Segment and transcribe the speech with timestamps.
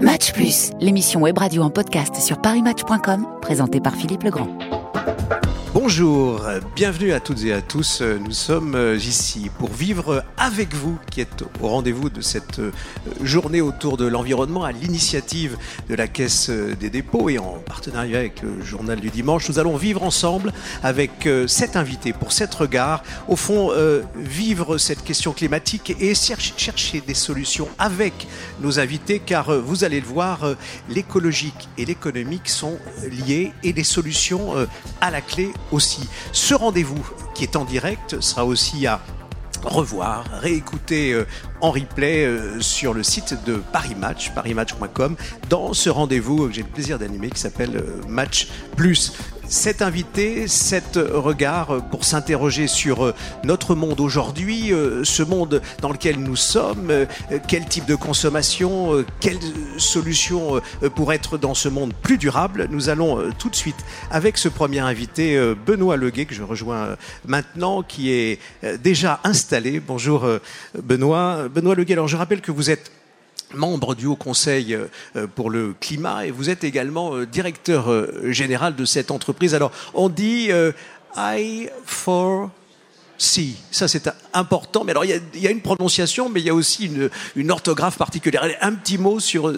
[0.00, 4.48] Match Plus, l'émission web radio en podcast sur parismatch.com, présentée par Philippe Legrand.
[5.78, 6.40] Bonjour,
[6.74, 8.00] bienvenue à toutes et à tous.
[8.00, 12.72] Nous sommes euh, ici pour vivre avec vous, qui êtes au rendez-vous de cette euh,
[13.20, 15.58] journée autour de l'environnement, à l'initiative
[15.90, 19.50] de la Caisse euh, des dépôts et en partenariat avec le Journal du Dimanche.
[19.50, 23.02] Nous allons vivre ensemble avec cet invité pour cette regard.
[23.28, 23.70] Au fond,
[24.16, 28.26] vivre cette question climatique et chercher des solutions avec
[28.62, 30.54] nos invités, car vous allez le voir,
[30.88, 32.78] l'écologique et l'économique sont
[33.26, 34.54] liés et les solutions
[35.00, 36.08] à la clé aussi.
[36.32, 39.00] Ce rendez-vous qui est en direct sera aussi à
[39.64, 41.26] revoir, réécouter euh,
[41.60, 45.16] en replay euh, sur le site de Paris Match, parimatch.com,
[45.48, 49.12] dans ce rendez-vous que j'ai le plaisir d'animer qui s'appelle euh, Match Plus
[49.48, 53.14] cet invité, cet regard pour s'interroger sur euh,
[53.44, 57.06] notre monde aujourd'hui, euh, ce monde dans lequel nous sommes, euh,
[57.48, 59.38] quel type de consommation, quelles
[59.78, 60.60] solutions
[60.94, 62.68] pour être dans ce monde plus durable.
[62.70, 63.76] Nous allons tout de suite
[64.10, 68.38] avec ce premier invité, Benoît Leguet, que je rejoins maintenant, qui est
[68.82, 69.80] déjà installé.
[69.80, 70.26] Bonjour
[70.82, 71.48] Benoît.
[71.48, 72.90] Benoît Leguet, alors je rappelle que vous êtes
[73.56, 77.86] membre du Haut Conseil euh, euh, pour le climat et vous êtes également euh, directeur
[78.30, 79.54] général de cette entreprise.
[79.54, 80.50] Alors, on dit
[81.16, 82.50] I for
[83.18, 83.54] C.
[83.70, 84.84] Ça, c'est important.
[84.84, 86.90] Mais alors, il y, a, une prononciation, mais il y a aussi
[87.36, 88.44] une, orthographe particulière.
[88.60, 89.52] Un petit mot sur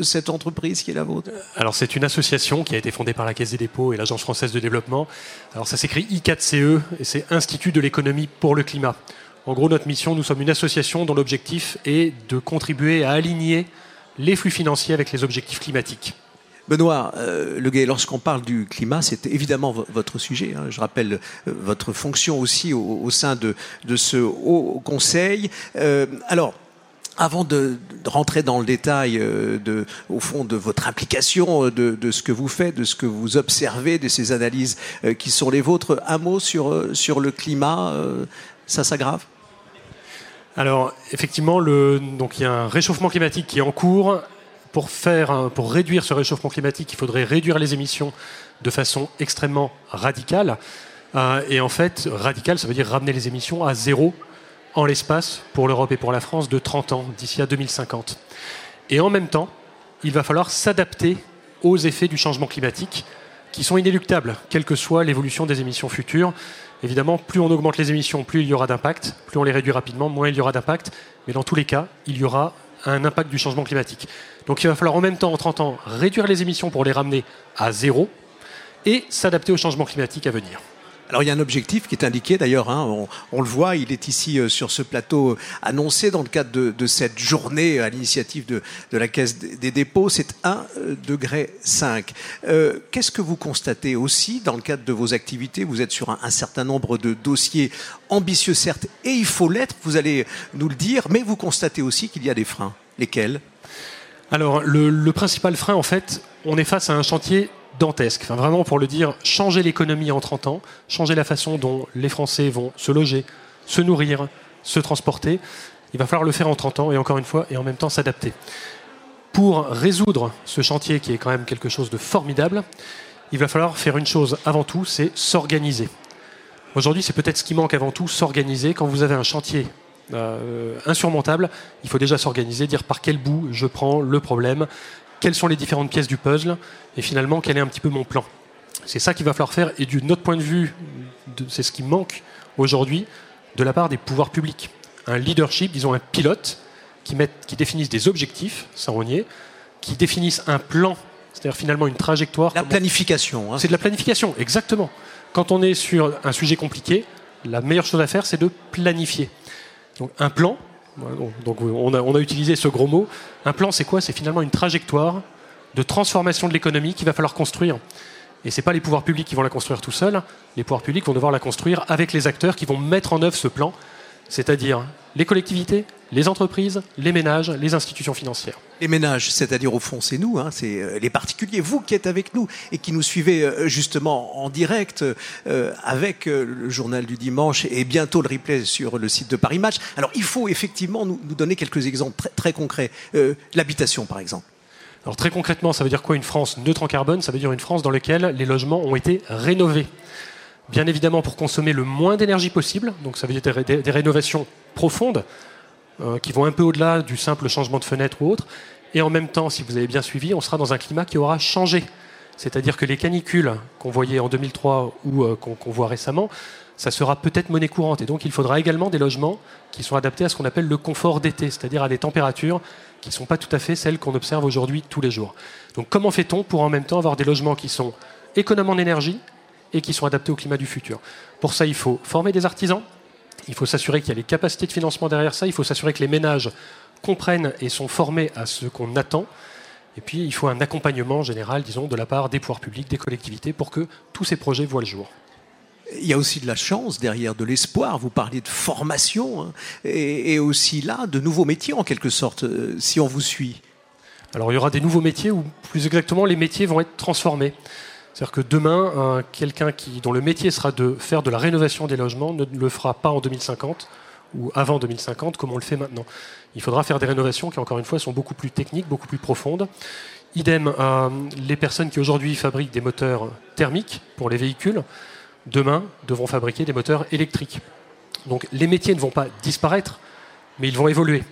[0.00, 1.30] cette entreprise qui est la vôtre.
[1.56, 4.22] Alors, c'est une association qui a été fondée par la Caisse des dépôts et l'Agence
[4.22, 5.06] française de développement.
[5.54, 8.96] Alors, ça s'écrit I4CE et c'est Institut de l'économie pour le climat.
[9.44, 13.66] En gros, notre mission, nous sommes une association dont l'objectif est de contribuer à aligner
[14.16, 16.14] les flux financiers avec les objectifs climatiques.
[16.68, 20.54] Benoît euh, Leguet, lorsqu'on parle du climat, c'est évidemment votre sujet.
[20.56, 20.66] Hein.
[20.70, 21.18] Je rappelle euh,
[21.60, 23.56] votre fonction aussi au, sein de,
[23.96, 25.50] ce haut conseil.
[25.74, 26.54] Euh, alors,
[27.18, 32.32] avant de, rentrer dans le détail de, au fond de votre implication, de, ce que
[32.32, 34.78] vous faites, de ce que vous observez, de ces analyses
[35.18, 37.94] qui sont les vôtres, un mot sur le climat,
[38.66, 39.24] ça s'aggrave?
[40.56, 44.20] Alors, effectivement, donc, il y a un réchauffement climatique qui est en cours.
[44.72, 48.10] Pour, faire, pour réduire ce réchauffement climatique, il faudrait réduire les émissions
[48.62, 50.56] de façon extrêmement radicale.
[51.14, 54.14] Euh, et en fait, radical, ça veut dire ramener les émissions à zéro
[54.74, 58.18] en l'espace pour l'Europe et pour la France de 30 ans, d'ici à 2050.
[58.90, 59.48] Et en même temps,
[60.02, 61.18] il va falloir s'adapter
[61.62, 63.04] aux effets du changement climatique,
[63.52, 66.32] qui sont inéluctables, quelle que soit l'évolution des émissions futures.
[66.82, 69.70] Évidemment, plus on augmente les émissions, plus il y aura d'impact, plus on les réduit
[69.70, 70.90] rapidement, moins il y aura d'impact,
[71.26, 72.54] mais dans tous les cas, il y aura
[72.86, 74.08] un impact du changement climatique.
[74.46, 76.92] Donc il va falloir en même temps, en 30 ans, réduire les émissions pour les
[76.92, 77.24] ramener
[77.56, 78.08] à zéro
[78.86, 80.60] et s'adapter au changement climatique à venir.
[81.08, 83.92] Alors il y a un objectif qui est indiqué d'ailleurs, hein, on, le voit, il
[83.92, 87.90] est ici euh, sur ce plateau euh, annoncé dans le cadre de, cette journée à
[87.90, 92.12] l'initiative de, la Caisse des dépôts, c'est 1 euh, degré 5.
[92.90, 95.64] Qu'est-ce que vous constatez aussi dans le cadre de vos activités?
[95.64, 97.70] Vous êtes sur un, certain nombre de dossiers
[98.08, 102.08] ambitieux certes, et il faut l'être, vous allez nous le dire, mais vous constatez aussi
[102.08, 102.74] qu'il y a des freins.
[102.98, 103.40] Lesquels?
[104.30, 108.26] Alors le principal frein, en fait, on est face à un chantier dantesque.
[108.26, 112.48] Vraiment, pour le dire, changer l'économie en 30 ans, changer la façon dont les Français
[112.48, 113.24] vont se loger,
[113.66, 114.28] se nourrir,
[114.62, 115.40] se transporter.
[115.94, 117.76] Il va falloir le faire en 30 ans et encore une fois, et en même
[117.76, 118.32] temps s'adapter.
[119.32, 122.64] Pour résoudre ce chantier qui est quand même quelque chose de formidable,
[123.32, 125.88] il va falloir faire une chose avant tout, c'est s'organiser.
[126.74, 128.74] Aujourd'hui, c'est peut-être ce qui manque avant tout, s'organiser.
[128.74, 129.66] Quand vous avez un chantier
[130.14, 131.48] euh, insurmontable,
[131.84, 134.66] il faut déjà s'organiser, dire par quel bout je prends le problème,
[135.22, 136.56] quelles sont les différentes pièces du puzzle
[136.96, 138.24] et finalement quel est un petit peu mon plan.
[138.84, 140.74] C'est ça qu'il va falloir faire et du notre point de vue,
[141.48, 142.24] c'est ce qui manque
[142.58, 143.06] aujourd'hui
[143.54, 144.68] de la part des pouvoirs publics.
[145.06, 146.58] Un leadership, disons un pilote,
[147.04, 149.26] qui, met, qui définissent des objectifs, ça on y est,
[149.80, 150.96] qui définissent un plan,
[151.32, 152.52] c'est-à-dire finalement une trajectoire.
[152.56, 153.54] La planification.
[153.54, 153.58] Hein.
[153.58, 154.90] C'est de la planification, exactement.
[155.32, 157.04] Quand on est sur un sujet compliqué,
[157.44, 159.30] la meilleure chose à faire, c'est de planifier.
[160.00, 160.58] Donc un plan,
[161.44, 163.08] donc on a, utilisé ce gros mot.
[163.44, 164.00] Un plan, c'est quoi?
[164.00, 165.22] C'est finalement une trajectoire
[165.74, 167.78] de transformation de l'économie qu'il va falloir construire.
[168.44, 170.22] Et ce n'est pas les pouvoirs publics qui vont la construire tout seuls.
[170.56, 173.36] Les pouvoirs publics vont devoir la construire avec les acteurs qui vont mettre en œuvre
[173.36, 173.72] ce plan
[174.32, 178.58] c'est-à-dire les collectivités, les entreprises, les ménages, les institutions financières.
[178.80, 182.06] Les ménages, c'est-à-dire au fond, c'est nous, hein, c'est euh, les particuliers, vous qui êtes
[182.06, 185.04] avec nous et qui nous suivez euh, justement en direct
[185.46, 189.58] euh, avec le journal du dimanche et bientôt le replay sur le site de Paris
[189.58, 189.76] Match.
[189.98, 192.90] Alors il faut effectivement nous, donner quelques exemples très, très concrets.
[193.54, 194.46] L'habitation, par exemple.
[195.04, 197.20] Alors très concrètement, ça veut dire quoi une France neutre en carbone?
[197.20, 199.86] Ça veut dire une France dans laquelle les logements ont été rénovés
[200.72, 205.24] bien évidemment pour consommer le moins d'énergie possible, donc ça veut dire des, rénovations profondes,
[206.00, 208.46] euh, qui vont un peu au-delà du simple changement de fenêtre ou autre,
[208.94, 211.16] Et en même temps, si vous avez bien suivi, on sera dans un climat qui
[211.16, 211.84] aura changé.
[212.36, 216.28] C'est-à-dire que les canicules qu'on voyait en 2003 ou euh, qu'on voit récemment,
[216.76, 218.00] ça sera peut-être monnaie courante.
[218.00, 219.38] Et donc il faudra également des logements
[219.70, 222.60] qui sont adaptés à ce qu'on appelle le confort d'été, c'est-à-dire à des températures
[223.00, 225.34] qui ne sont pas tout à fait celles qu'on observe aujourd'hui tous les jours.
[225.74, 227.92] Donc comment fait-on pour en même temps avoir des logements qui sont
[228.36, 229.18] économes en énergie
[229.72, 231.00] et qui sont adaptés au climat du futur
[231.40, 232.82] Pour ça, il faut former des artisans,
[233.48, 235.92] il faut s'assurer qu'il y a les capacités de financement derrière ça, il faut s'assurer
[235.92, 236.50] que les ménages
[237.02, 239.26] comprennent et sont formés à ce qu'on attend.
[239.96, 242.96] Et puis, il faut un accompagnement général, disons, de la part des pouvoirs publics, des
[242.96, 245.10] collectivités, pour que tous ces projets voient le jour.
[246.00, 247.98] Il y a aussi de la chance derrière, de l'espoir.
[247.98, 249.52] Vous parliez de formation hein,
[249.84, 253.60] et, aussi là de nouveaux métiers en quelque sorte, euh, si on vous suit.
[254.34, 257.52] Alors il y aura des nouveaux métiers ou plus exactement les métiers vont être transformés.
[258.14, 259.70] C'est-à-dire que demain, quelqu'un
[260.02, 263.08] dont le métier sera de faire de la rénovation des logements ne le fera pas
[263.08, 263.88] en 2050
[264.34, 266.04] ou avant 2050 comme on le fait maintenant.
[266.54, 269.18] Il faudra faire des rénovations qui, encore une fois, sont beaucoup plus techniques, beaucoup plus
[269.18, 269.66] profondes.
[270.34, 274.82] Idem, euh, les personnes qui aujourd'hui fabriquent des moteurs thermiques pour les véhicules
[275.46, 277.60] demain, devront fabriquer des moteurs électriques.
[278.26, 279.98] Donc les métiers ne vont pas disparaître,
[280.58, 281.24] mais ils vont évoluer.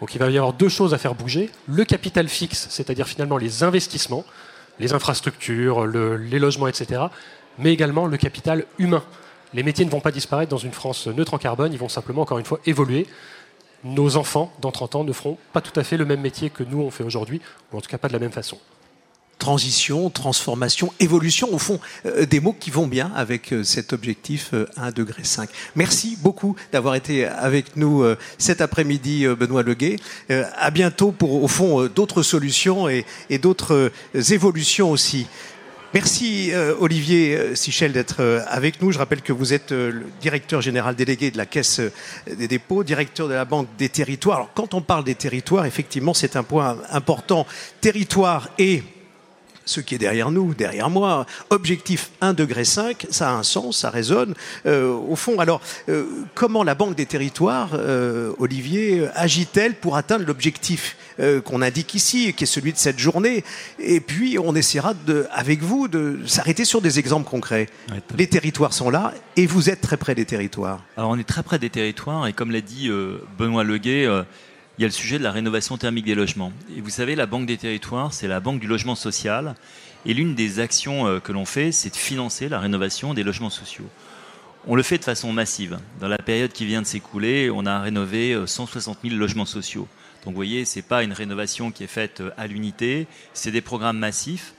[0.00, 1.50] Donc il va y avoir deux choses à faire bouger.
[1.66, 4.24] Le capital fixe, c'est-à-dire finalement les investissements,
[4.78, 7.02] les infrastructures, les logements, etc.,
[7.58, 9.02] mais également le capital humain.
[9.52, 12.22] Les métiers ne vont pas disparaître dans une France neutre en carbone, ils vont simplement,
[12.22, 13.06] encore une fois, évoluer.
[13.84, 16.64] Nos enfants, dans 30 ans, ne feront pas tout à fait le même métier que
[16.64, 17.40] nous, on fait aujourd'hui,
[17.72, 18.58] ou en tout cas pas de la même façon
[19.38, 24.52] transition, transformation, évolution, au fond, euh, des mots qui vont bien avec euh, cet objectif
[24.52, 25.22] 1,5 euh, degré.
[25.74, 28.04] Merci beaucoup d'avoir été avec nous
[28.38, 29.96] cet après-midi, Benoît Leguet.
[30.28, 33.04] à bientôt pour, au fond, d'autres solutions et,
[33.38, 33.90] d'autres
[34.30, 35.26] évolutions aussi.
[35.94, 38.92] Merci Olivier Sichel d'être avec nous.
[38.92, 41.80] Je rappelle que vous êtes le directeur général délégué de la Caisse
[42.26, 44.36] des dépôts, directeur de la Banque des territoires.
[44.38, 47.46] Alors quand on parle des territoires, effectivement, c'est un point important.
[47.80, 48.82] Territoire et
[49.64, 51.26] ce qui est derrière nous, derrière moi.
[51.50, 54.34] Objectif 1,5 degré, ça a un sens, ça résonne.
[54.66, 60.26] Euh, au fond, alors, euh, comment la Banque des Territoires, euh, Olivier, agit-elle pour atteindre
[60.26, 60.96] l'objectif
[61.44, 63.44] qu'on indique ici, qui est celui de cette journée?
[63.78, 67.68] Et puis, on essaiera, de, avec vous, de s'arrêter sur des exemples concrets.
[68.18, 70.82] les territoires sont là et vous êtes très près des territoires.
[70.96, 72.90] Alors, on est très près des territoires et comme l'a dit
[73.38, 74.08] Benoît Leguet,
[74.78, 76.52] il y a le sujet de la rénovation thermique des logements.
[76.76, 79.54] Et vous savez, la Banque des territoires, c'est la banque du logement social.
[80.04, 83.50] Et l'une des actions euh, que l'on fait, c'est de financer la rénovation des logements
[83.50, 83.88] sociaux.
[84.66, 85.78] On le fait de façon massive.
[86.00, 89.86] Dans la période qui vient de s'écouler, on a rénové 160 euh, 000 logements sociaux.
[90.24, 93.52] Donc vous voyez, ce n'est pas une rénovation qui est faite euh, à l'unité, c'est
[93.52, 94.54] des programmes massifs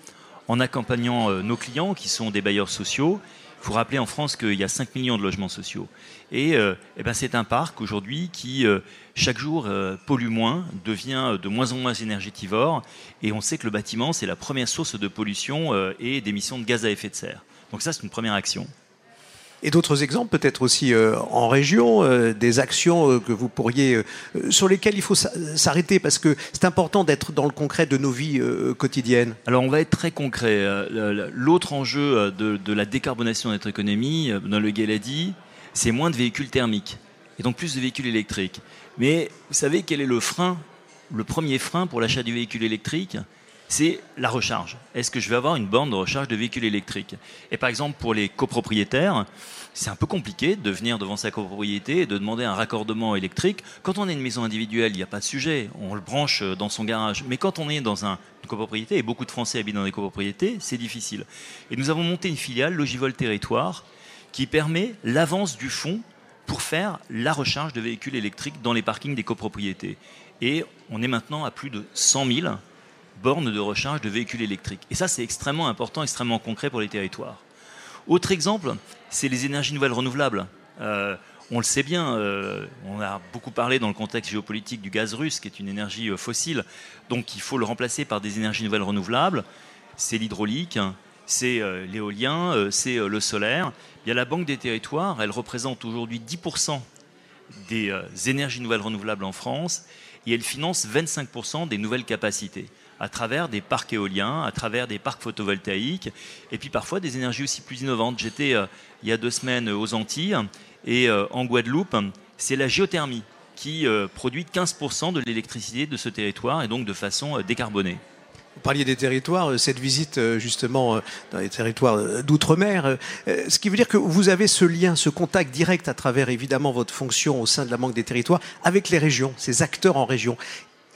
[0.47, 3.19] en accompagnant nos clients qui sont des bailleurs sociaux
[3.65, 5.88] il faut rappeler en France qu'il y a 5 millions de logements sociaux.
[6.31, 8.77] Et, euh, eh ben c'est un parc aujourd'hui qui, euh,
[9.15, 12.83] chaque jour, euh, pollue moins, devient de moins en moins énergétivore.
[13.23, 16.63] Et on sait que le bâtiment, c'est la première source de pollution et d'émissions de
[16.63, 17.44] gaz à effet de serre.
[17.71, 18.67] Donc ça, c'est une première action.
[19.65, 24.00] Et d'autres exemples, peut-être aussi euh, en région, euh, des actions euh, que vous pourriez,
[24.51, 28.12] sur lesquelles il faut s'arrêter parce que c'est important d'être dans le concret de nos
[28.12, 28.39] vies
[28.77, 29.33] quotidiennes.
[29.47, 30.63] Alors on va être très concret.
[31.33, 35.33] L'autre enjeu de, la décarbonation de notre économie, dans le l'a dit,
[35.73, 37.00] c'est moins de véhicules thermiques
[37.39, 38.61] et donc plus de véhicules électriques.
[39.00, 40.59] Mais vous savez quel est le frein,
[41.11, 43.18] le premier frein pour l'achat du véhicule électrique?
[43.68, 44.78] C'est la recharge.
[44.94, 47.16] Est-ce que je vais avoir une borne de recharge de véhicules électriques
[47.52, 49.26] Et par exemple, pour les copropriétaires,
[49.74, 53.64] c'est un peu compliqué de venir devant sa copropriété et de demander un raccordement électrique.
[53.84, 56.44] Quand on est une maison individuelle, il n'y a pas de sujet, on le branche
[56.44, 57.24] dans son garage.
[57.28, 58.18] Mais quand on est dans une
[58.48, 61.26] copropriété, et beaucoup de Français habitent dans des copropriétés, c'est difficile.
[61.72, 63.84] Et nous avons monté une filiale, Logivol Territoire,
[64.31, 66.02] qui permet l'avance du fonds
[66.45, 69.98] pour faire la recharge de véhicules électriques dans les parkings des copropriétés.
[70.42, 72.48] Et on est maintenant à plus de 100 000
[73.22, 74.81] bornes de recharge de véhicules électriques.
[74.92, 77.38] Et ça, c'est extrêmement important, extrêmement concret pour les territoires.
[78.07, 78.76] Autre exemple,
[79.10, 80.45] c'est les énergies nouvelles renouvelables.
[80.81, 81.16] Euh,
[81.52, 85.14] on le sait bien, euh, on a beaucoup parlé dans le contexte géopolitique du gaz
[85.14, 86.66] russe, qui est une énergie euh, fossile,
[87.10, 89.44] donc il faut le remplacer par des énergies nouvelles renouvelables.
[89.95, 90.78] C'est l'hydraulique,
[91.26, 93.72] c'est l'éolien, c'est le solaire.
[94.06, 96.81] Il y a la Banque des territoires, elle représente aujourd'hui 10%
[97.69, 97.94] des
[98.28, 99.86] énergies nouvelles renouvelables en France,
[100.28, 102.66] et elle finance 25% des nouvelles capacités
[102.99, 106.09] à travers des parcs éoliens, à travers des parcs photovoltaïques,
[106.52, 108.19] et puis parfois des énergies aussi plus innovantes.
[108.19, 108.66] J'étais euh,
[109.04, 110.37] il y a deux semaines aux Antilles,
[110.85, 111.95] et euh, en Guadeloupe,
[112.37, 113.23] c'est la géothermie
[113.56, 117.97] qui euh, produit 15% de l'électricité de ce territoire, et donc de façon décarbonée.
[118.56, 121.02] Vous parliez des territoires, cette visite justement
[121.33, 122.97] dans les territoires d'outre-mer,
[123.28, 126.71] ce qui veut dire que vous avez ce lien, ce contact direct à travers évidemment
[126.71, 130.06] votre fonction au sein de la Banque des territoires avec les régions, ces acteurs en
[130.06, 130.37] région.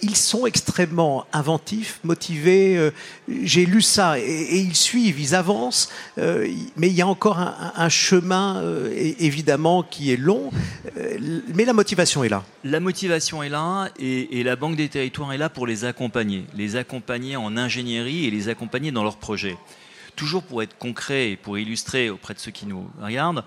[0.01, 2.77] Ils sont extrêmement inventifs, motivés.
[2.77, 2.91] Euh,
[3.29, 7.89] j'ai lu ça et, ils suivent, ils avancent, euh, mais il y a encore un,
[7.89, 10.51] chemin euh, évidemment qui est long.
[11.53, 12.43] mais la motivation est là.
[12.63, 16.75] La motivation est là et, la Banque des Territoires est là pour les accompagner, les
[16.75, 19.57] accompagner en ingénierie et les accompagner dans leurs projets.
[20.15, 23.43] Toujours pour être concret et pour illustrer auprès de ceux qui nous regardent,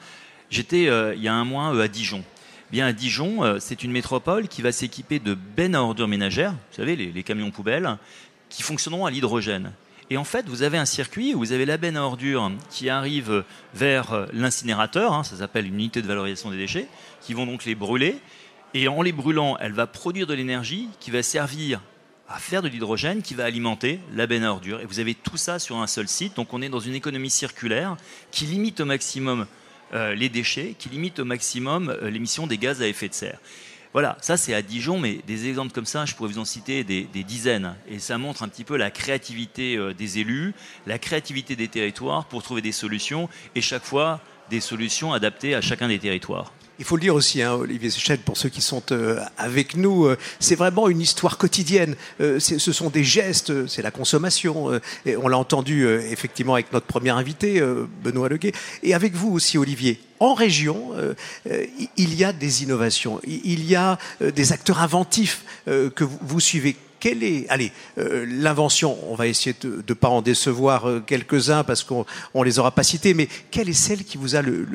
[0.51, 0.85] j'étais
[1.17, 2.25] il y a un mois à Dijon
[2.73, 6.53] bien à Dijon, euh, c'est une métropole qui va s'équiper de bennes à ordures ménagères,
[6.53, 7.99] vous savez, les, camions poubelles,
[8.49, 9.73] qui fonctionneront à l'hydrogène.
[10.09, 12.89] Et en fait, vous avez un circuit où vous avez la benne à ordures qui
[12.89, 16.89] arrive vers euh, l'incinérateur, hein, ça s'appelle une unité de valorisation des déchets,
[17.21, 18.17] qui vont donc les brûler.
[18.73, 21.83] Et en les brûlant, elle va produire de l'énergie qui va servir
[22.27, 24.81] à faire de l'hydrogène qui va alimenter la benne à ordures.
[24.81, 26.37] Et vous avez tout ça sur un seul site.
[26.37, 27.99] Donc on est dans une économie circulaire
[28.31, 29.47] qui limite au maximum
[29.93, 33.39] les déchets, qui limitent au maximum euh, l'émission des gaz à effet de serre.
[33.93, 36.83] Voilà, ça c'est à Dijon, mais des exemples comme ça, je pourrais vous en citer
[36.83, 37.75] des, dizaines.
[37.89, 40.55] Et ça montre un petit peu la créativité euh, des élus,
[40.87, 45.61] la créativité des territoires pour trouver des solutions, et chaque fois des solutions adaptées à
[45.61, 46.53] chacun des territoires.
[46.83, 50.07] Il faut le dire aussi, hein, Olivier Séchel, pour ceux qui sont euh, avec nous,
[50.07, 51.95] euh, c'est vraiment une histoire quotidienne.
[52.21, 54.81] Euh, ce sont des gestes, c'est la consommation.
[55.07, 57.63] et on l'a entendu effectivement avec notre premier invité,
[58.03, 58.51] Benoît Leguet,
[58.83, 60.91] et avec vous aussi, Olivier en région,
[61.97, 67.25] il y a des innovations, il y a des acteurs inventifs que vous suivez quelle
[67.25, 71.83] est, allez, euh, l'invention, on va essayer de ne pas en décevoir euh, quelques-uns parce
[71.83, 74.69] qu'on ne les aura pas cités, mais quelle est celle qui vous a le,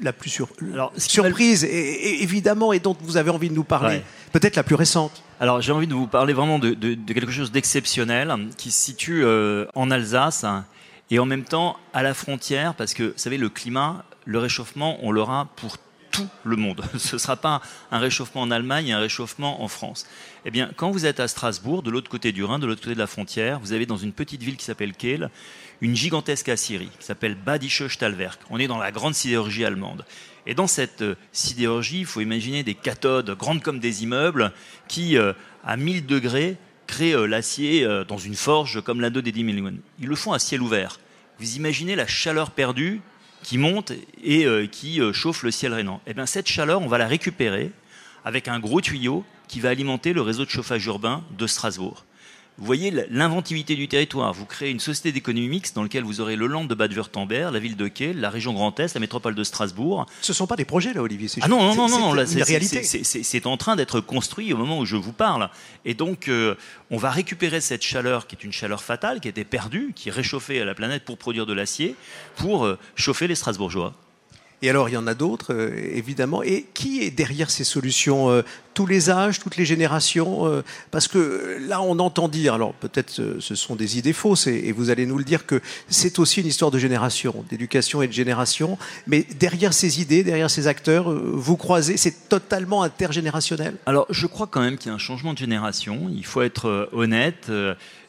[0.00, 4.00] la plus surprise, et, évidemment, et dont vous avez envie de nous parler
[4.32, 5.22] Peut-être la plus récente.
[5.38, 6.72] Alors j'ai envie de vous parler vraiment de,
[7.12, 10.46] quelque chose d'exceptionnel qui se situe euh, en Alsace
[11.10, 14.96] et en même temps à la frontière parce que vous savez le climat, le réchauffement,
[15.02, 15.76] on l'aura pour
[16.16, 16.82] tout le monde.
[16.98, 20.06] Ce ne sera pas un réchauffement en Allemagne un réchauffement en France.
[20.44, 22.94] Eh bien, quand vous êtes à Strasbourg, de l'autre côté du Rhin, de l'autre côté
[22.94, 25.30] de la frontière, vous avez dans une petite ville qui s'appelle Kehl,
[25.82, 28.40] une gigantesque aciérie qui s'appelle Badische Stahlwerk.
[28.50, 30.04] On est dans la grande sidérurgie allemande.
[30.46, 34.52] Et dans cette euh, sidérurgie, il faut imaginer des cathodes grandes comme des immeubles
[34.88, 35.32] qui, euh,
[35.64, 36.56] à 1000 degrés,
[36.86, 39.74] créent euh, l'acier dans une forge comme la 2 des 10 millions.
[39.98, 41.00] Ils le font à ciel ouvert.
[41.38, 43.02] Vous imaginez la chaleur perdue
[43.46, 43.92] qui monte
[44.24, 46.00] et euh, qui euh, chauffe le ciel rénant.
[46.04, 47.70] Et eh bien cette chaleur, on va la récupérer
[48.24, 52.04] avec un gros tuyau qui va alimenter le réseau de chauffage urbain de Strasbourg.
[52.58, 54.32] Vous voyez l'inventivité du territoire.
[54.32, 57.58] Vous créez une société d'économie mixte dans laquelle vous aurez le land de Bade-Württemberg, la
[57.58, 60.06] ville de Kiel, la région Grand Est, la métropole de Strasbourg.
[60.22, 62.82] Ce ne sont pas des projets, là, Olivier Ah non, non, non, non, c'est réalité.
[62.82, 65.50] C'est en train d'être construit au moment où je vous parle.
[65.84, 66.54] Et donc, euh,
[66.90, 70.64] on va récupérer cette chaleur qui est une chaleur fatale, qui était perdue, qui réchauffait
[70.64, 71.94] la planète pour produire de l'acier,
[72.36, 73.92] pour euh, chauffer les Strasbourgeois.
[74.62, 76.42] Et alors, il y en a d'autres, euh, évidemment.
[76.42, 81.08] Et qui est derrière ces solutions euh, Tous les âges, toutes les générations euh, Parce
[81.08, 85.04] que là, on entend dire, alors peut-être ce sont des idées fausses, et, vous allez
[85.04, 88.78] nous le dire, que c'est aussi une histoire de génération, d'éducation et de génération.
[89.06, 94.46] Mais derrière ces idées, derrière ces acteurs, vous croisez, c'est totalement intergénérationnel Alors, je crois
[94.46, 96.10] quand même qu'il y a un changement de génération.
[96.10, 97.50] Il faut être honnête.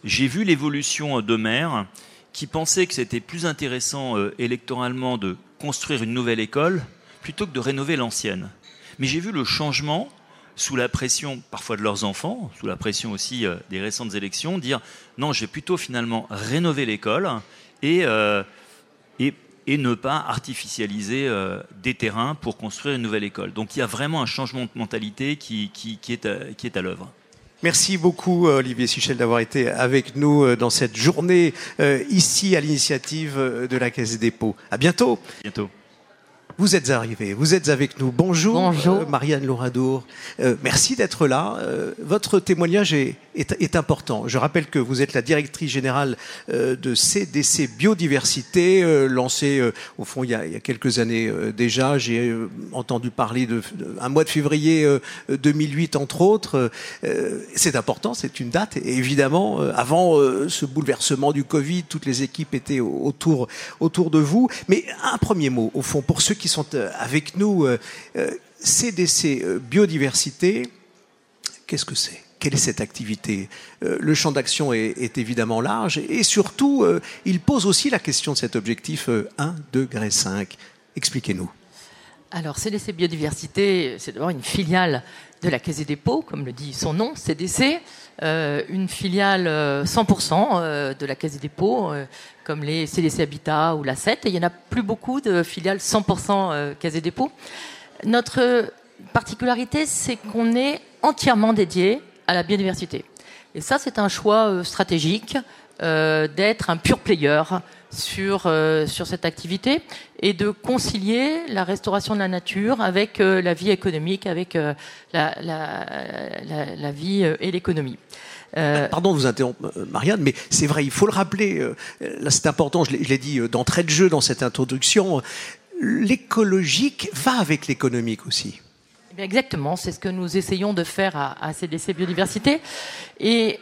[0.04, 1.86] J'ai vu l'évolution maires
[2.32, 6.84] qui pensaient que c'était plus intéressant électoralement de construire une nouvelle école
[7.22, 8.50] plutôt que de rénover l'ancienne.
[9.00, 10.10] Mais j'ai vu le changement
[10.56, 14.58] sous la pression parfois de leurs enfants, sous la pression aussi euh, des récentes élections,
[14.58, 14.82] dire
[15.18, 17.30] non, j'ai plutôt finalement rénover l'école
[17.84, 18.44] et, euh,
[19.20, 19.34] et,
[19.68, 23.54] et, ne pas artificialiser euh, des terrains pour construire une nouvelle école.
[23.54, 26.82] Donc il y a vraiment un changement de mentalité qui, qui, est qui est à
[26.82, 27.12] l'œuvre.
[27.64, 31.54] Merci beaucoup Olivier Sichel d'avoir été avec nous dans cette journée
[32.10, 34.56] ici à l'initiative de la Caisse des dépôts.
[34.70, 35.20] À bientôt.
[36.60, 38.12] Vous êtes arrivée, vous êtes avec nous.
[38.12, 39.02] Bonjour, Bonjour.
[39.02, 40.04] Euh, Marianne Louradour.
[40.40, 41.56] Euh, merci d'être là.
[41.60, 44.28] Euh, votre témoignage est, est, important.
[44.28, 46.18] Je rappelle que vous êtes la directrice générale
[46.50, 49.62] de CDC Biodiversité, lancée
[50.00, 52.00] au fond il y, a, il y, a, quelques années déjà.
[52.00, 52.36] J'ai
[52.72, 53.62] entendu parler de,
[54.02, 54.88] un mois de février
[55.30, 56.72] 2008 entre autres.
[57.56, 58.78] c'est important, c'est une date.
[58.78, 60.16] Et évidemment, avant
[60.48, 63.48] ce bouleversement du Covid, toutes les équipes étaient autour,
[63.80, 64.50] autour de vous.
[64.68, 67.68] Mais un premier mot, au fond, pour ceux qui sont euh, avec nous.
[68.60, 70.70] CDC euh, euh, Biodiversité,
[71.66, 72.24] qu'est-ce que c'est?
[72.40, 73.50] Quelle est cette activité?
[73.82, 76.86] Le champ d'action est, évidemment large et surtout,
[77.26, 80.56] il pose aussi la question de cet objectif 1 degré 5.
[80.96, 81.50] Expliquez-nous.
[82.30, 85.02] Alors, CDC Biodiversité, c'est d'abord une filiale
[85.42, 87.80] de la Caisse des dépôts, comme le dit son nom, CDC,
[88.22, 89.46] une filiale
[89.86, 91.94] 100% de la Caisse des dépôts,
[92.48, 94.26] comme les CDC Habitat ou la 7.
[94.26, 97.30] Et il n'y en a plus beaucoup de filiales 100% euh, Casé Dépôt.
[98.06, 98.72] Notre
[99.12, 103.04] particularité, c'est qu'on est entièrement dédié à la biodiversité.
[103.54, 105.38] Et ça, c'est un choix stratégique
[105.80, 107.44] d'être un pur player
[107.92, 108.52] sur,
[108.88, 109.82] sur cette activité
[110.22, 114.76] et de concilier la restauration de la nature avec la vie économique, avec la,
[115.14, 115.86] la,
[116.76, 117.98] la, vie et l'économie.
[118.56, 121.60] Euh, Pardon de vous interrompre, euh, Marianne, mais c'est vrai, il faut le rappeler.
[121.60, 125.22] Euh, là, c'est important, je l'ai dit d'entrée de jeu dans cette introduction.
[125.82, 128.62] L'écologique va avec l'économique aussi.
[129.18, 132.62] Eh exactement, c'est ce que nous essayons de faire à, CDC Biodiversité.
[133.20, 133.60] Et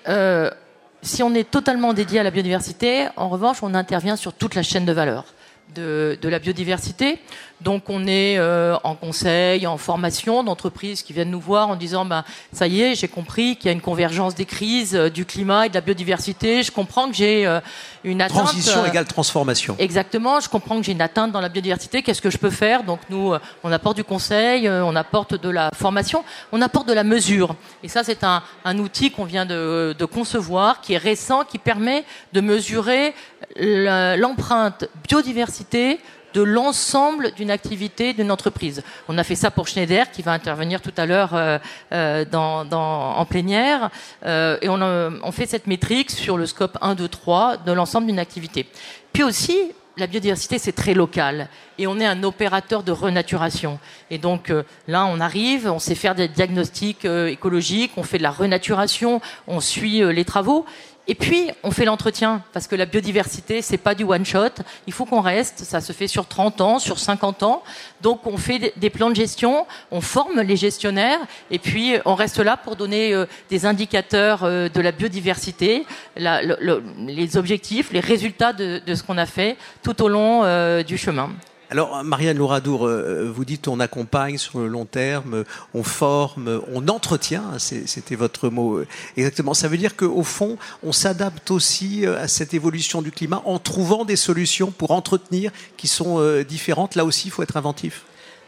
[1.05, 4.63] si on est totalement dédié à la biodiversité, en revanche, on intervient sur toute la
[4.63, 5.25] chaîne de valeur
[5.73, 7.19] de, la biodiversité.
[7.61, 12.05] Donc on est euh, en conseil, en formation d'entreprises qui viennent nous voir en disant
[12.05, 15.25] ben ça y est, j'ai compris qu'il y a une convergence des crises euh, du
[15.25, 16.63] climat et de la biodiversité.
[16.63, 17.61] Je comprends que j'ai euh,
[18.03, 18.43] une atteinte.
[18.43, 19.75] Transition égale transformation.
[19.79, 20.41] Exactement.
[20.41, 22.03] Je comprends que j'ai une atteinte dans la biodiversité.
[22.03, 22.83] Qu'est-ce que je peux faire?
[22.83, 23.33] Donc nous,
[23.63, 27.55] on apporte du conseil, on apporte de la formation, on apporte de la mesure.
[27.83, 31.57] Et ça, c'est un, un outil qu'on vient de, de concevoir, qui est récent, qui
[31.57, 33.13] permet de mesurer
[33.57, 35.99] l'empreinte biodiversité
[36.35, 38.83] de l'ensemble d'une activité d'une entreprise.
[39.07, 41.57] On a fait ça pour Schneider, qui va intervenir tout à l'heure euh,
[41.93, 43.89] euh, dans, en plénière,
[44.25, 48.07] euh, et on, on fait cette métrique sur le scope 1, 2, 3 de l'ensemble
[48.07, 48.67] d'une activité.
[49.13, 49.57] Puis aussi,
[49.97, 51.47] la biodiversité, c'est très local.
[51.77, 53.79] Et on est un opérateur de renaturation.
[54.11, 54.51] Et donc
[54.89, 59.61] là, on arrive, on sait faire des diagnostics écologiques, on fait de la renaturation, on
[59.61, 60.65] suit les travaux.
[61.07, 64.63] Et puis, on fait l'entretien, parce que la biodiversité, c'est pas du one-shot.
[64.87, 67.63] Il faut qu'on reste, ça se fait sur 30 ans, sur 50 ans.
[68.01, 71.19] Donc, on fait des plans de gestion, on forme les gestionnaires,
[71.51, 75.85] et puis on reste là pour donner euh, des indicateurs euh, de la biodiversité,
[76.17, 81.29] les objectifs, les résultats de, ce qu'on a fait tout au long euh, du chemin.
[81.71, 85.43] Alors, Marianne Louradour, euh, vous dites on accompagne sur le long terme,
[85.73, 89.55] on forme, on entretient, hein, c'était votre mot euh, exactement.
[89.55, 93.57] Ça veut dire qu'au fond, on s'adapte aussi euh, à cette évolution du climat en
[93.57, 96.95] trouvant des solutions pour entretenir qui sont différentes.
[96.95, 98.03] Là aussi, il faut être inventif.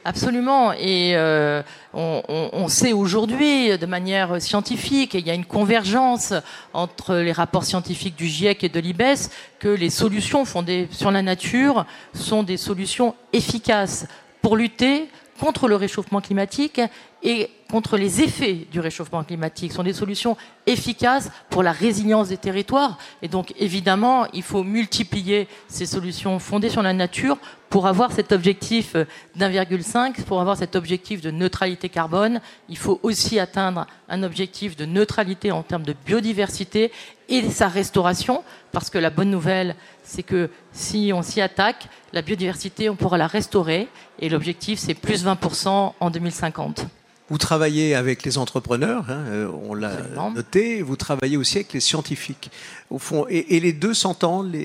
[0.07, 0.71] Absolument.
[0.71, 1.61] Et euh,
[1.93, 6.33] on, sait aujourd'hui, de manière scientifique, et il y a une convergence
[6.71, 11.21] entre les rapports scientifiques du GIEC et de l'IBES, que les solutions fondées sur la
[11.21, 14.07] nature sont des solutions efficaces
[14.41, 15.09] pour lutter
[15.41, 16.79] contre le réchauffement climatique
[17.23, 22.37] et contre les effets du réchauffement climatique sont des solutions efficaces pour la résilience des
[22.37, 22.97] territoires.
[23.21, 27.37] Et donc, évidemment, il faut multiplier ces solutions fondées sur la nature
[27.69, 28.95] pour avoir cet objectif
[29.35, 32.39] d'1,5, pour avoir cet objectif de neutralité carbone.
[32.69, 36.91] Il faut aussi atteindre un objectif de neutralité en termes de biodiversité
[37.27, 42.21] et sa restauration, parce que la bonne nouvelle, c'est que si on s'y attaque, la
[42.21, 46.85] biodiversité, on pourra la restaurer, et l'objectif, c'est plus 20% en 2050.
[47.29, 49.91] Vous travaillez avec les entrepreneurs, hein, euh, on l'a
[50.33, 52.49] noté, vous travaillez aussi avec les scientifiques,
[52.89, 54.55] au fond, et, les deux s'entendent,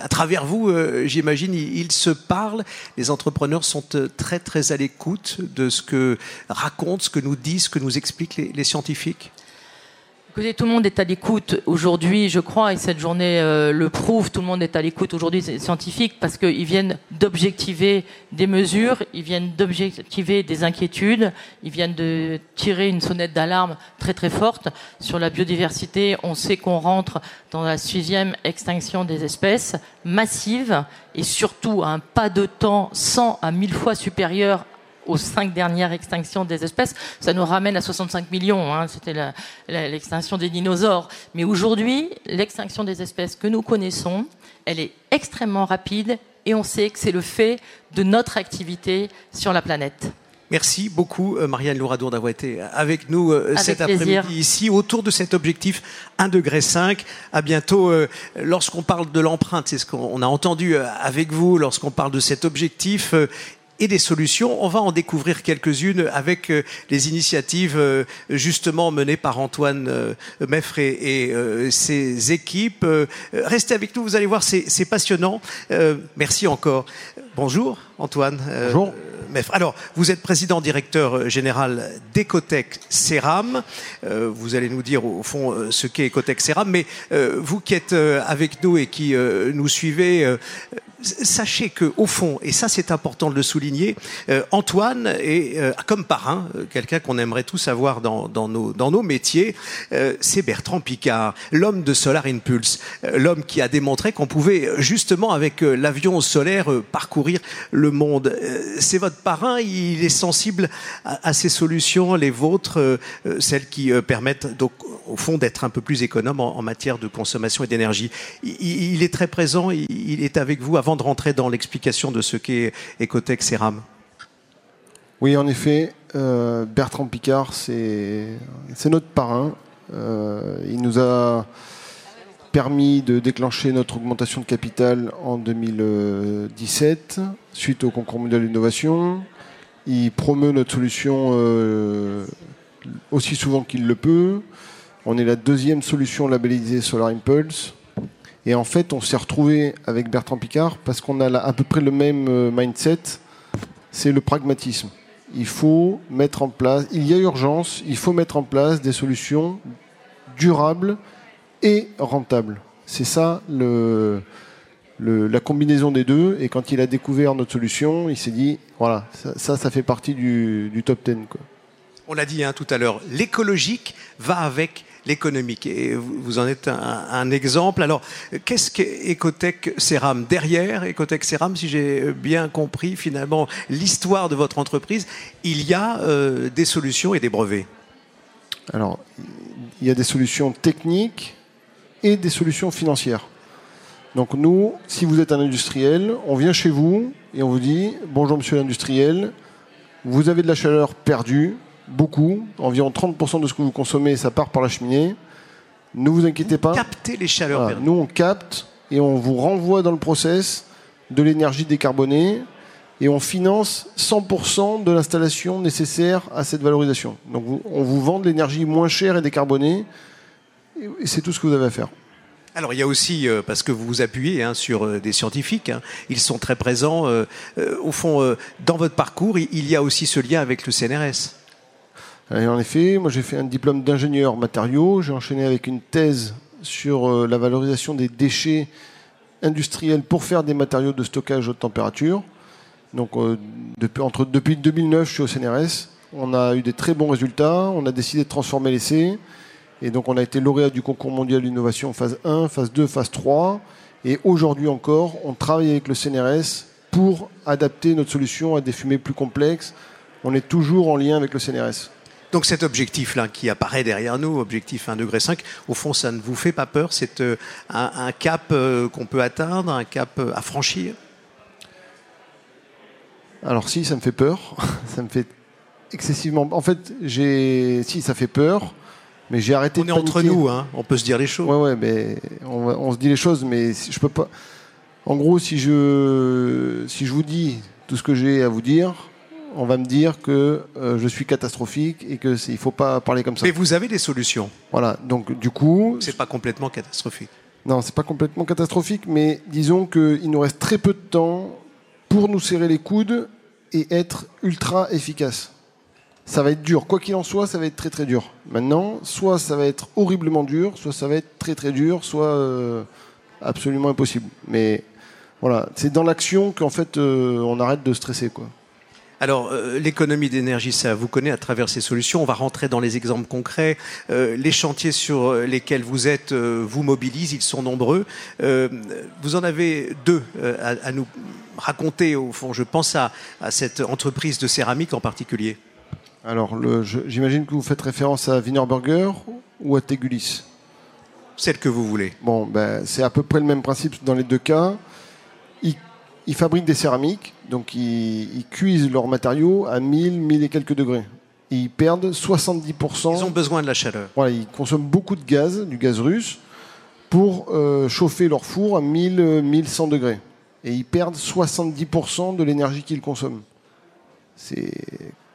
[0.00, 2.64] à travers vous, euh, j'imagine, ils, se parlent,
[2.96, 6.16] les entrepreneurs sont euh, très très à l'écoute de ce que
[6.48, 9.30] racontent, ce que nous disent, ce que nous expliquent les scientifiques
[10.36, 14.30] tout le monde est à l'écoute aujourd'hui, je crois, et cette journée euh, le prouve.
[14.30, 19.02] Tout le monde est à l'écoute aujourd'hui des scientifiques parce qu'ils viennent d'objectiver des mesures,
[19.14, 24.68] ils viennent d'objectiver des inquiétudes, ils viennent de tirer une sonnette d'alarme très très forte
[25.00, 26.18] sur la biodiversité.
[26.22, 31.98] On sait qu'on rentre dans la sixième extinction des espèces massive et surtout à un
[31.98, 34.66] pas de temps 100 à 1000 fois supérieur
[35.06, 38.72] aux cinq dernières extinctions des espèces, ça nous ramène à 65 millions.
[38.72, 39.14] Hein, C'était
[39.68, 41.08] l'extinction des dinosaures.
[41.34, 44.26] Mais aujourd'hui, l'extinction des espèces que nous connaissons,
[44.64, 47.58] elle est extrêmement rapide et on sait que c'est le fait
[47.94, 50.12] de notre activité sur la planète.
[50.50, 55.10] Merci beaucoup, euh, Marianne Louradour, d'avoir été avec nous euh, cet après-midi ici, autour de
[55.10, 55.82] cet objectif
[56.20, 56.60] 1,5 degré.
[57.32, 57.90] À bientôt.
[57.90, 58.06] Euh,
[58.40, 62.44] lorsqu'on parle de l'empreinte, c'est ce qu'on a entendu avec vous, lorsqu'on parle de cet
[62.44, 63.12] objectif,
[63.80, 64.62] et des solutions.
[64.64, 70.14] On va en découvrir quelques-unes avec euh, les initiatives euh, justement menées par Antoine euh,
[70.48, 71.32] Meffre et,
[71.70, 72.86] ses équipes.
[73.32, 75.40] Restez avec nous, vous allez voir, c'est passionnant.
[76.16, 76.86] Merci encore.
[77.34, 78.38] Bonjour Antoine.
[78.66, 78.92] Bonjour.
[79.30, 79.52] Meffre.
[79.54, 83.62] Alors, vous êtes président directeur général d'Ecotech Ceram.
[84.02, 88.62] vous allez nous dire au fond ce qu'est Ecotech Ceram, mais vous qui êtes avec
[88.62, 90.36] nous et qui nous suivez,
[91.06, 93.96] sachez que au fond, et ça c'est important de le souligner,
[94.28, 99.54] euh, Antoine est euh, comme parrain, euh, quelqu'un qu'on aimerait tous avoir dans, nos, métiers,
[100.20, 102.80] c'est Bertrand Picard, l'homme de Solar Impulse,
[103.14, 107.40] l'homme qui a démontré qu'on pouvait justement avec l'avion solaire parcourir
[107.70, 108.36] le monde.
[108.78, 110.70] c'est votre parrain, il est sensible
[111.04, 112.98] à, ces solutions, les vôtres,
[113.38, 114.72] celles qui permettent donc
[115.06, 118.10] au fond d'être un peu plus économe en, matière de consommation et d'énergie.
[118.42, 122.10] Il, il, est très présent, il, il est avec vous avant de rentrer dans l'explication
[122.10, 123.82] de ce qu'est Ecotech Ceram
[125.20, 128.38] Oui, en effet, euh, Bertrand Picard, c'est
[128.86, 129.54] notre parrain.
[129.94, 131.46] Euh, il nous a
[132.52, 137.20] permis de déclencher notre augmentation de capital en 2017
[137.52, 139.22] suite au concours mondial d'innovation.
[139.86, 142.26] Il promeut notre solution euh,
[143.12, 144.40] aussi souvent qu'il le peut.
[145.04, 147.74] On est la deuxième solution labellisée Solar Impulse.
[148.46, 151.80] Et en fait, on s'est retrouvé avec Bertrand Picard parce qu'on a à peu près
[151.80, 152.98] le même euh, mindset,
[153.90, 154.88] c'est le pragmatisme.
[155.34, 158.92] Il faut mettre en place, il y a urgence, il faut mettre en place des
[158.92, 159.58] solutions
[160.38, 160.96] durables
[161.62, 162.60] et rentables.
[162.86, 164.22] C'est ça le,
[165.00, 166.38] la combinaison des deux.
[166.40, 170.14] Et quand il a découvert notre solution, il s'est dit, voilà, ça, ça, fait partie
[170.14, 171.26] du, top 10.
[171.28, 171.40] Quoi.
[172.06, 175.66] On l'a dit hein, tout à l'heure, l'écologique va avec l'économique.
[175.66, 177.82] Et vous en êtes un, exemple.
[177.82, 178.02] Alors,
[178.44, 185.06] qu'est-ce qu'Ecotech Ceram Derrière Ecotech Ceram, si j'ai bien compris finalement l'histoire de votre entreprise,
[185.44, 187.66] il y a euh, des solutions et des brevets?
[188.72, 188.98] Alors,
[189.80, 191.36] il y a des solutions techniques
[192.02, 193.26] et des solutions financières.
[194.14, 197.94] Donc nous, si vous êtes un industriel, on vient chez vous et on vous dit,
[198.08, 199.32] bonjour monsieur l'industriel,
[200.04, 201.56] vous avez de la chaleur perdue,
[201.88, 205.14] beaucoup, environ 30% de ce que vous consommez, ça part par la cheminée.
[205.94, 206.74] Ne vous inquiétez pas.
[206.74, 207.62] Captez les chaleurs.
[207.62, 210.66] Voilà, nous, on capte et on vous renvoie dans le process
[211.10, 212.42] de l'énergie décarbonée
[213.00, 217.16] et on finance 100% de l'installation nécessaire à cette valorisation.
[217.32, 219.84] Donc on vous vend de l'énergie moins chère et décarbonée
[220.80, 221.88] et c'est tout ce que vous avez à faire.
[222.54, 225.12] Alors il y a aussi, euh, parce que vous vous appuyez hein, sur euh, des
[225.12, 227.26] scientifiques, hein, ils sont très présents, euh,
[227.82, 231.34] au fond, dans votre parcours, il y a aussi ce lien avec le CNRS.
[232.28, 237.08] En effet, moi j'ai fait un diplôme d'ingénieur matériaux, j'ai enchaîné avec une thèse sur
[237.08, 238.66] euh, la valorisation des déchets
[239.42, 242.24] industriels pour faire des matériaux de stockage haute température.
[242.94, 243.38] Donc euh,
[243.78, 245.88] depuis, entre, depuis 2009, je suis au CNRS.
[246.12, 247.70] On a eu des très bons résultats.
[247.70, 249.20] On a décidé de transformer l'essai.
[249.80, 253.10] Et donc on a été lauréat du concours mondial d'innovation phase 1, phase 2, phase
[253.12, 253.60] 3.
[254.04, 258.98] Et aujourd'hui encore, on travaille avec le CNRS pour adapter notre solution à des fumées
[258.98, 259.74] plus complexes.
[260.24, 261.90] On est toujours en lien avec le CNRS.
[262.36, 265.18] Donc cet objectif-là qui apparaît derrière nous, objectif 1,5 degré,
[265.68, 267.36] au fond, ça ne vous fait pas peur C'est euh,
[267.70, 270.92] un, un, cap euh, qu'on peut atteindre, un cap euh, à franchir?
[273.42, 274.54] Alors si, ça me fait peur.
[274.86, 275.26] ça me fait
[275.94, 276.46] excessivement...
[276.50, 277.82] En fait, j'ai...
[277.84, 278.74] si, ça fait peur.
[279.30, 280.18] Mais j'ai arrêté on de est paniquer.
[280.18, 281.48] entre nous, hein, on peut se dire les choses.
[281.48, 284.28] Ouais, ouais, mais on, on, se dit les choses, mais je peux pas.
[285.06, 288.92] En gros, si je, si je vous dis tout ce que j'ai à vous dire,
[289.56, 293.22] on va me dire que euh, je suis catastrophique et que il faut pas parler
[293.22, 293.46] comme ça.
[293.46, 294.50] Mais vous avez des solutions.
[294.72, 295.96] Voilà, donc du coup.
[296.00, 297.30] C'est pas complètement catastrophique.
[297.64, 301.50] Non, c'est pas complètement catastrophique, mais disons qu'il nous reste très peu de temps
[302.08, 303.28] pour nous serrer les coudes
[303.72, 305.50] et être ultra efficace
[306.26, 306.86] ça va être dur.
[306.86, 308.32] Quoi qu'il en soit, ça va être très très dur.
[308.50, 312.26] Maintenant, soit ça va être horriblement dur, soit ça va être très très dur, soit
[312.26, 312.82] euh,
[313.40, 314.28] absolument impossible.
[314.48, 314.82] Mais
[315.40, 318.48] voilà, c'est dans l'action qu'en fait euh, on arrête de stresser quoi.
[319.18, 322.20] Alors, euh, l'économie d'énergie, ça vous connaît à travers ces solutions.
[322.20, 323.78] On va rentrer dans les exemples concrets.
[324.10, 328.04] Euh, les chantiers sur lesquels vous êtes euh, vous mobilisent, ils sont nombreux.
[328.42, 328.68] Euh,
[329.22, 330.22] vous en avez deux
[330.60, 331.06] à, à, nous
[331.56, 332.52] raconter, au fond.
[332.52, 335.56] Je pense à, à cette entreprise de céramique en particulier.
[336.22, 339.12] Alors, j'imagine que vous faites référence à Wienerberger
[339.60, 340.42] ou à Tegulis?
[341.38, 342.12] Celle que vous voulez.
[342.22, 344.74] Bon, ben, c'est à peu près le même principe dans les deux cas.
[346.26, 350.74] Ils, fabriquent des céramiques, donc ils, ils, cuisent leurs matériaux à 1000, 1000 et quelques
[350.74, 351.04] degrés.
[351.50, 353.16] Et ils perdent 70%.
[353.16, 354.08] Ils ont besoin de la chaleur.
[354.16, 356.38] Voilà, ils consomment beaucoup de gaz, du gaz russe,
[357.10, 360.18] pour euh, chauffer leur four à 1000, 1100 degrés.
[360.64, 363.42] Et ils perdent 70% de l'énergie qu'ils consomment.
[364.34, 364.72] C'est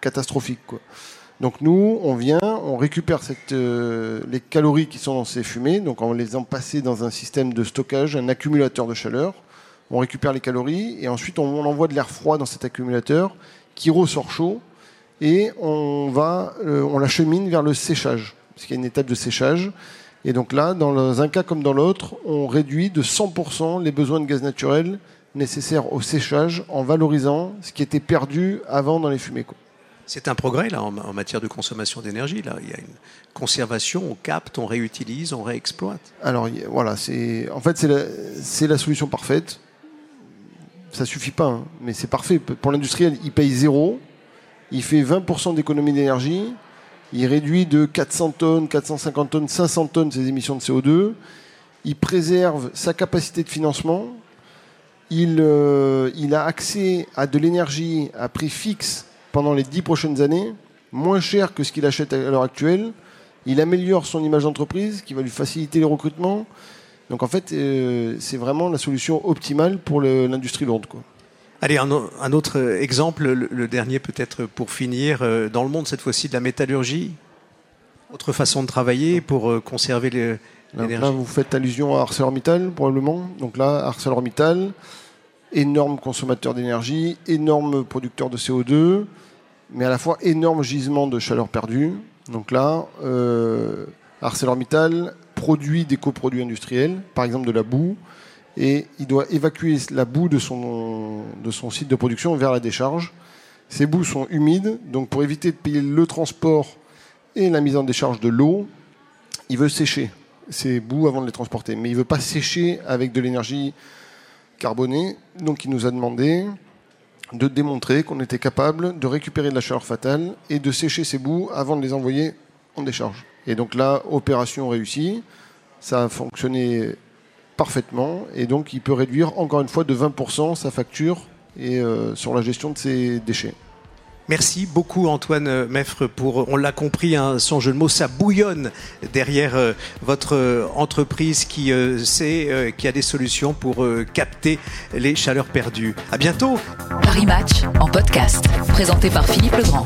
[0.01, 0.59] catastrophique.
[0.67, 0.79] Quoi.
[1.39, 5.79] Donc nous, on vient, on récupère cette, euh, les calories qui sont dans ces fumées,
[5.79, 9.33] donc on les a passées dans un système de stockage, un accumulateur de chaleur.
[9.91, 13.35] On récupère les calories et ensuite on, on envoie de l'air froid dans cet accumulateur
[13.75, 14.61] qui ressort chaud
[15.21, 19.05] et on va, euh, on l'achemine vers le séchage, parce qu'il y a une étape
[19.05, 19.71] de séchage.
[20.25, 24.19] Et donc là, dans un cas comme dans l'autre, on réduit de 100% les besoins
[24.19, 24.99] de gaz naturel
[25.33, 29.45] nécessaires au séchage en valorisant ce qui était perdu avant dans les fumées.
[30.05, 32.41] C'est un progrès là en, matière de consommation d'énergie.
[32.41, 32.95] Là, il y a une
[33.33, 36.01] conservation, on capte, on réutilise, on réexploite.
[36.21, 39.59] Alors voilà, c'est en fait c'est la, la, solution parfaite.
[40.91, 43.17] Ça suffit pas, hein, mais c'est parfait pour l'industriel.
[43.23, 43.99] Il paye zéro,
[44.71, 46.53] il fait 20% d'économie d'énergie,
[47.13, 51.13] il réduit de 400 tonnes, 450 tonnes, 500 tonnes ses émissions de CO2.
[51.85, 54.07] Il préserve sa capacité de financement.
[55.09, 60.21] Il, euh, il a accès à de l'énergie à prix fixe pendant les 10 prochaines
[60.21, 60.53] années,
[60.91, 62.91] moins cher que ce qu'il achète à l'heure actuelle.
[63.45, 66.45] Il améliore son image d'entreprise, qui va lui faciliter les recrutements.
[67.11, 70.85] Donc en fait, euh, c'est vraiment la solution optimale pour l'industrie lourde.
[70.85, 71.01] Quoi.
[71.59, 76.29] Allez, un, autre exemple, le, dernier peut-être pour finir, euh, dans le monde cette fois-ci
[76.29, 77.11] de la métallurgie,
[78.13, 81.01] autre façon de travailler pour euh, conserver l'énergie.
[81.01, 83.29] Là, vous faites allusion à ArcelorMittal probablement.
[83.39, 84.71] Donc là, ArcelorMittal,
[85.51, 89.03] énorme consommateur d'énergie, énorme producteur de CO2,
[89.69, 91.91] mais à la fois énorme gisement de chaleur perdue.
[92.31, 93.85] Donc là, euh,
[94.21, 97.97] ArcelorMittal produit des coproduits industriels, par exemple de la boue,
[98.57, 102.59] et il doit évacuer la boue de son, de son site de production vers la
[102.59, 103.11] décharge.
[103.67, 106.67] Ces boues sont humides, donc pour éviter de payer le transport
[107.35, 108.67] et la mise en décharge de l'eau,
[109.49, 110.11] il veut sécher
[110.51, 111.75] ces boues avant de les transporter.
[111.75, 113.73] Mais il ne veut pas sécher avec de l'énergie
[114.59, 116.45] carbonée, donc il nous a demandé
[117.33, 121.17] de démontrer qu'on était capable de récupérer de la chaleur fatale et de sécher ces
[121.17, 122.33] boues avant de les envoyer
[122.75, 123.25] en décharge.
[123.47, 125.23] Et donc là, opération réussie,
[125.79, 126.95] ça a fonctionné
[127.57, 131.27] parfaitement et donc il peut réduire encore une fois de 20% sa facture
[131.59, 133.53] et euh, sur la gestion de ses déchets.
[134.29, 138.71] Merci beaucoup Antoine Meffre pour, on l'a compris, hein, son jeu de mots, ça bouillonne
[139.13, 141.71] derrière euh, votre euh, entreprise qui
[142.03, 144.57] sait, qui a des solutions pour capter
[144.93, 145.95] les chaleurs perdues.
[146.11, 146.57] À bientôt.
[147.03, 149.85] Paris Match en podcast, présenté par Philippe Legrand.